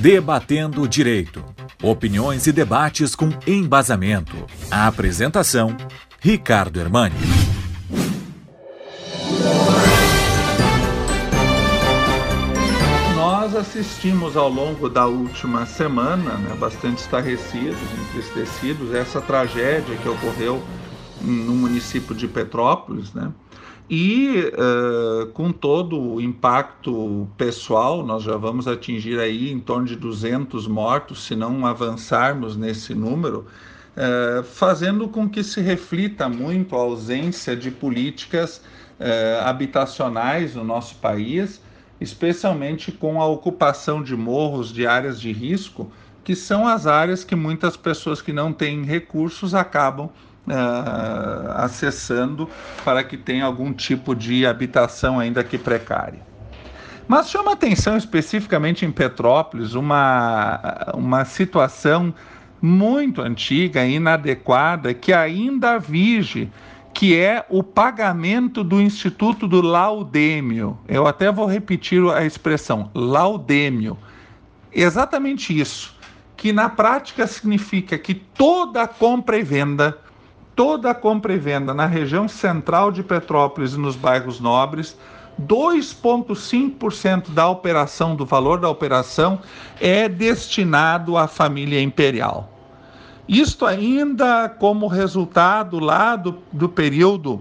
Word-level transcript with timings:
Debatendo 0.00 0.80
o 0.80 0.88
Direito. 0.88 1.44
Opiniões 1.82 2.46
e 2.46 2.52
debates 2.52 3.14
com 3.14 3.28
embasamento. 3.46 4.34
A 4.70 4.86
apresentação: 4.86 5.76
Ricardo 6.18 6.80
Hermani. 6.80 7.14
Nós 13.14 13.54
assistimos 13.54 14.38
ao 14.38 14.48
longo 14.48 14.88
da 14.88 15.04
última 15.04 15.66
semana, 15.66 16.32
né, 16.38 16.56
bastante 16.58 17.00
estarrecidos, 17.00 17.76
entristecidos, 18.08 18.94
essa 18.94 19.20
tragédia 19.20 19.98
que 19.98 20.08
ocorreu 20.08 20.62
no 21.20 21.52
município 21.52 22.14
de 22.14 22.26
Petrópolis, 22.26 23.12
né? 23.12 23.30
E 23.92 24.52
uh, 24.54 25.26
com 25.32 25.50
todo 25.50 26.00
o 26.00 26.20
impacto 26.20 27.28
pessoal, 27.36 28.06
nós 28.06 28.22
já 28.22 28.36
vamos 28.36 28.68
atingir 28.68 29.18
aí 29.18 29.50
em 29.50 29.58
torno 29.58 29.84
de 29.84 29.96
200 29.96 30.68
mortos, 30.68 31.24
se 31.24 31.34
não 31.34 31.66
avançarmos 31.66 32.56
nesse 32.56 32.94
número, 32.94 33.46
uh, 33.96 34.44
fazendo 34.44 35.08
com 35.08 35.28
que 35.28 35.42
se 35.42 35.60
reflita 35.60 36.28
muito 36.28 36.76
a 36.76 36.78
ausência 36.78 37.56
de 37.56 37.68
políticas 37.72 38.58
uh, 39.00 39.44
habitacionais 39.44 40.54
no 40.54 40.62
nosso 40.62 40.94
país, 40.98 41.60
especialmente 42.00 42.92
com 42.92 43.20
a 43.20 43.26
ocupação 43.26 44.04
de 44.04 44.14
morros, 44.14 44.72
de 44.72 44.86
áreas 44.86 45.20
de 45.20 45.32
risco, 45.32 45.90
que 46.22 46.36
são 46.36 46.64
as 46.68 46.86
áreas 46.86 47.24
que 47.24 47.34
muitas 47.34 47.76
pessoas 47.76 48.22
que 48.22 48.32
não 48.32 48.52
têm 48.52 48.84
recursos 48.84 49.52
acabam 49.52 50.10
uh, 50.46 51.52
acessando 51.56 52.48
para 52.84 53.02
que 53.04 53.16
tenha 53.16 53.44
algum 53.44 53.72
tipo 53.72 54.14
de 54.14 54.46
habitação 54.46 55.18
ainda 55.18 55.44
que 55.44 55.58
precária. 55.58 56.20
Mas 57.06 57.28
chama 57.28 57.52
atenção 57.52 57.96
especificamente 57.96 58.86
em 58.86 58.92
Petrópolis 58.92 59.74
uma, 59.74 60.92
uma 60.94 61.24
situação 61.24 62.14
muito 62.62 63.20
antiga, 63.22 63.84
inadequada, 63.84 64.94
que 64.94 65.12
ainda 65.12 65.78
vige, 65.78 66.48
que 66.94 67.16
é 67.16 67.44
o 67.48 67.62
pagamento 67.62 68.62
do 68.62 68.80
Instituto 68.80 69.48
do 69.48 69.60
Laudêmio. 69.60 70.78
Eu 70.86 71.06
até 71.06 71.32
vou 71.32 71.46
repetir 71.46 72.00
a 72.10 72.24
expressão, 72.24 72.90
laudêmio. 72.94 73.98
Exatamente 74.72 75.58
isso, 75.58 75.96
que 76.36 76.52
na 76.52 76.68
prática 76.68 77.26
significa 77.26 77.98
que 77.98 78.14
toda 78.14 78.86
compra 78.86 79.36
e 79.36 79.42
venda 79.42 79.98
toda 80.60 80.90
a 80.90 80.94
compra 80.94 81.32
e 81.32 81.38
venda 81.38 81.72
na 81.72 81.86
região 81.86 82.28
central 82.28 82.92
de 82.92 83.02
Petrópolis 83.02 83.72
e 83.72 83.78
nos 83.78 83.96
bairros 83.96 84.38
nobres, 84.40 84.94
2,5% 85.40 87.30
da 87.30 87.48
operação, 87.48 88.14
do 88.14 88.26
valor 88.26 88.60
da 88.60 88.68
operação, 88.68 89.40
é 89.80 90.06
destinado 90.06 91.16
à 91.16 91.26
família 91.26 91.80
imperial. 91.80 92.52
Isto 93.26 93.64
ainda 93.64 94.50
como 94.50 94.86
resultado 94.86 95.78
lá 95.78 96.14
do, 96.14 96.36
do 96.52 96.68
período 96.68 97.40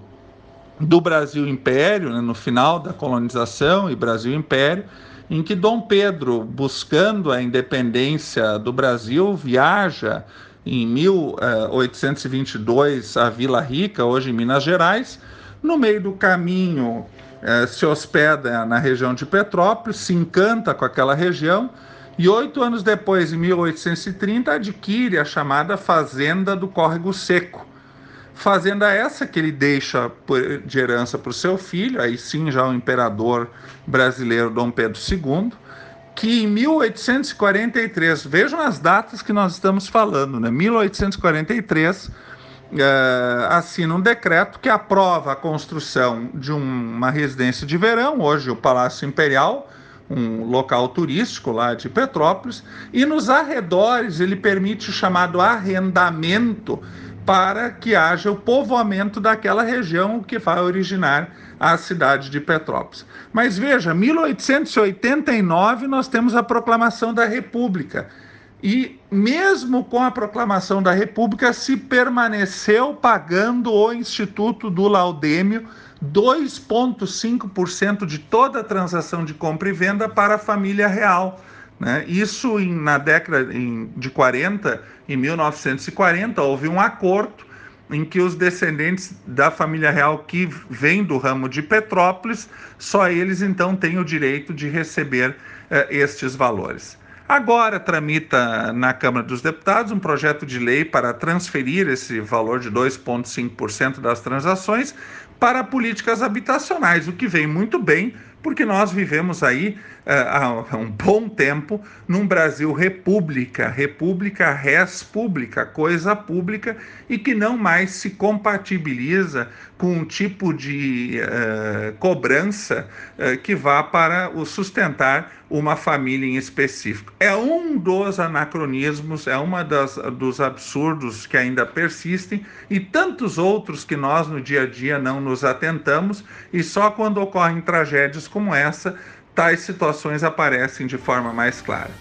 do 0.80 1.02
Brasil 1.02 1.46
Império, 1.46 2.12
né, 2.14 2.22
no 2.22 2.34
final 2.34 2.80
da 2.80 2.94
colonização 2.94 3.92
e 3.92 3.98
Brasil 3.98 4.34
Império, 4.34 4.86
em 5.30 5.44
que 5.44 5.56
Dom 5.56 5.82
Pedro, 5.82 6.42
buscando 6.42 7.34
a 7.34 7.42
independência 7.42 8.58
do 8.58 8.72
Brasil, 8.72 9.36
viaja 9.36 10.24
em 10.66 10.88
1822 10.88 13.18
a 13.18 13.30
Vila 13.30 13.60
Rica, 13.62 14.06
hoje 14.06 14.30
em 14.30 14.34
Minas 14.34 14.64
Gerais. 14.64 15.20
No 15.62 15.78
meio 15.78 16.02
do 16.02 16.14
caminho, 16.14 17.06
eh, 17.42 17.68
se 17.68 17.86
hospeda 17.86 18.66
na 18.66 18.80
região 18.80 19.14
de 19.14 19.26
Petrópolis, 19.26 19.98
se 19.98 20.14
encanta 20.14 20.74
com 20.74 20.86
aquela 20.86 21.14
região 21.16 21.70
e 22.18 22.28
oito 22.28 22.62
anos 22.62 22.84
depois, 22.84 23.32
em 23.32 23.38
1830, 23.38 24.52
adquire 24.52 25.18
a 25.18 25.24
chamada 25.24 25.78
Fazenda 25.78 26.54
do 26.56 26.68
Córrego 26.68 27.14
Seco. 27.14 27.66
Fazenda 28.34 28.92
essa 28.92 29.26
que 29.26 29.40
ele 29.40 29.54
deixa 29.54 30.12
de 30.66 30.80
herança 30.80 31.18
para 31.18 31.30
o 31.30 31.34
seu 31.34 31.58
filho, 31.58 32.02
aí 32.02 32.18
sim 32.18 32.52
já 32.52 32.68
o 32.68 32.74
imperador 32.74 33.50
brasileiro 33.88 34.50
Dom 34.50 34.70
Pedro 34.70 35.00
II 35.00 35.52
que 36.20 36.44
em 36.44 36.48
1843, 36.48 38.26
vejam 38.26 38.60
as 38.60 38.78
datas 38.78 39.22
que 39.22 39.32
nós 39.32 39.54
estamos 39.54 39.88
falando, 39.88 40.38
né? 40.38 40.52
1843 40.52 42.12
é, 42.74 43.48
assina 43.50 43.96
um 43.96 44.02
decreto 44.02 44.60
que 44.60 44.68
aprova 44.68 45.32
a 45.32 45.36
construção 45.36 46.30
de 46.34 46.52
uma 46.52 47.10
residência 47.10 47.66
de 47.66 47.78
verão, 47.78 48.20
hoje 48.20 48.52
o 48.52 48.56
Palácio 48.58 49.08
Imperial, 49.08 49.72
um 50.10 50.44
local 50.44 50.90
turístico 50.90 51.54
lá 51.54 51.74
de 51.74 51.88
Petrópolis, 51.88 52.66
e 52.92 53.06
nos 53.06 53.30
arredores 53.30 54.20
ele 54.20 54.36
permite 54.36 54.90
o 54.90 54.94
chamado 54.94 55.40
arrendamento 55.40 56.84
para 57.30 57.70
que 57.70 57.96
haja 57.96 58.32
o 58.32 58.36
povoamento 58.36 59.22
daquela 59.22 59.62
região 59.62 60.20
que 60.20 60.40
vai 60.40 60.60
originar 60.62 61.30
a 61.60 61.78
cidade 61.78 62.28
de 62.28 62.42
Petrópolis. 62.42 63.06
Mas 63.32 63.56
veja, 63.56 63.94
1889 63.94 65.86
nós 65.86 66.08
temos 66.08 66.36
a 66.36 66.42
proclamação 66.42 67.14
da 67.14 67.26
República. 67.26 68.10
E 68.64 69.00
mesmo 69.12 69.84
com 69.84 70.02
a 70.02 70.10
proclamação 70.10 70.82
da 70.82 70.92
República, 70.92 71.54
se 71.54 71.78
permaneceu 71.78 72.96
pagando 72.96 73.72
o 73.72 73.94
Instituto 73.94 74.72
do 74.72 74.88
Laudêmio 74.88 75.68
2,5% 76.04 78.08
de 78.08 78.18
toda 78.18 78.62
a 78.62 78.64
transação 78.64 79.24
de 79.24 79.36
compra 79.36 79.70
e 79.70 79.72
venda 79.72 80.10
para 80.10 80.34
a 80.34 80.40
família 80.40 80.88
real. 80.88 81.40
Né? 81.80 82.04
Isso 82.08 82.60
em, 82.60 82.74
na 82.74 82.98
década 82.98 83.54
em, 83.54 83.92
de 83.96 84.10
40, 84.10 84.82
em 85.08 85.16
1940, 85.16 86.42
houve 86.42 86.68
um 86.68 86.80
acordo 86.80 87.50
em 87.92 88.06
que 88.06 88.20
os 88.20 88.36
descendentes 88.36 89.14
da 89.26 89.50
família 89.50 89.90
real 89.90 90.20
que 90.20 90.48
vem 90.70 91.04
do 91.04 91.18
ramo 91.18 91.50
de 91.50 91.62
Petrópolis, 91.62 92.48
só 92.78 93.10
eles 93.10 93.42
então 93.42 93.76
têm 93.76 93.98
o 93.98 94.06
direito 94.06 94.54
de 94.54 94.70
receber 94.70 95.36
eh, 95.72 95.88
estes 95.90 96.36
valores. 96.36 96.98
Agora 97.28 97.80
tramita 97.80 98.74
na 98.74 98.92
Câmara 98.94 99.26
dos 99.26 99.42
Deputados 99.42 99.92
um 99.92 100.00
projeto 100.00 100.46
de 100.46 100.58
lei 100.58 100.84
para 100.84 101.14
transferir 101.14 101.88
esse 101.88 102.20
valor 102.20 102.60
de 102.60 102.72
2,5% 102.72 104.00
das 104.00 104.20
transações 104.20 104.96
para 105.40 105.64
políticas 105.64 106.22
habitacionais, 106.22 107.08
o 107.08 107.14
que 107.14 107.28
vem 107.28 107.48
muito 107.48 107.80
bem, 107.80 108.14
porque 108.42 108.66
nós 108.66 108.92
vivemos 108.92 109.44
aí 109.44 109.78
uh, 110.06 110.68
há 110.72 110.78
um 110.78 110.90
bom 110.90 111.28
tempo 111.28 111.82
num 112.08 112.26
Brasil 112.26 112.72
república, 112.74 113.68
república 113.68 114.54
res 114.54 115.04
pública, 115.04 115.66
coisa 115.66 116.16
pública, 116.16 116.78
e 117.10 117.18
que 117.18 117.34
não 117.34 117.58
mais 117.58 117.92
se 117.92 118.12
compatibiliza 118.12 119.50
com 119.78 119.94
um 119.94 120.06
tipo 120.06 120.54
de 120.54 121.20
uh, 121.22 121.94
cobrança 122.00 122.88
uh, 123.18 123.38
que 123.40 123.56
vá 123.56 123.82
para 123.84 124.30
o 124.30 124.46
sustentar 124.46 125.32
uma 125.50 125.76
família 125.76 126.28
em 126.28 126.36
específico. 126.36 127.12
É 127.20 127.36
um 127.36 127.78
dos 127.78 128.20
anacronismos, 128.20 129.26
é 129.26 129.36
uma 129.38 129.64
das, 129.64 129.96
dos 129.96 130.40
absurdos 130.40 131.26
que 131.26 131.36
ainda 131.36 131.66
persistem 131.66 132.46
e 132.70 132.80
tantos 132.80 133.38
outros 133.38 133.84
que 133.84 133.96
nós 133.96 134.28
no 134.28 134.40
dia 134.40 134.64
a 134.64 134.68
dia 134.68 135.00
não 135.00 135.20
nos 135.20 135.44
atentamos 135.44 136.24
e 136.54 136.62
só 136.62 136.92
quando 136.92 137.20
ocorrem 137.20 137.62
tragédias 137.62 138.28
como 138.30 138.54
essa, 138.54 138.96
tais 139.36 139.62
situações 139.62 140.24
aparecem 140.24 140.88
de 140.88 140.98
forma 140.98 141.34
mais 141.34 141.62
clara. 141.62 141.92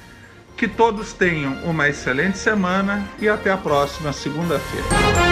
Que 0.56 0.66
todos 0.66 1.12
tenham 1.12 1.54
uma 1.64 1.88
excelente 1.88 2.38
semana 2.38 3.04
e 3.18 3.28
até 3.28 3.50
a 3.50 3.56
próxima 3.56 4.12
segunda-feira. 4.12 5.27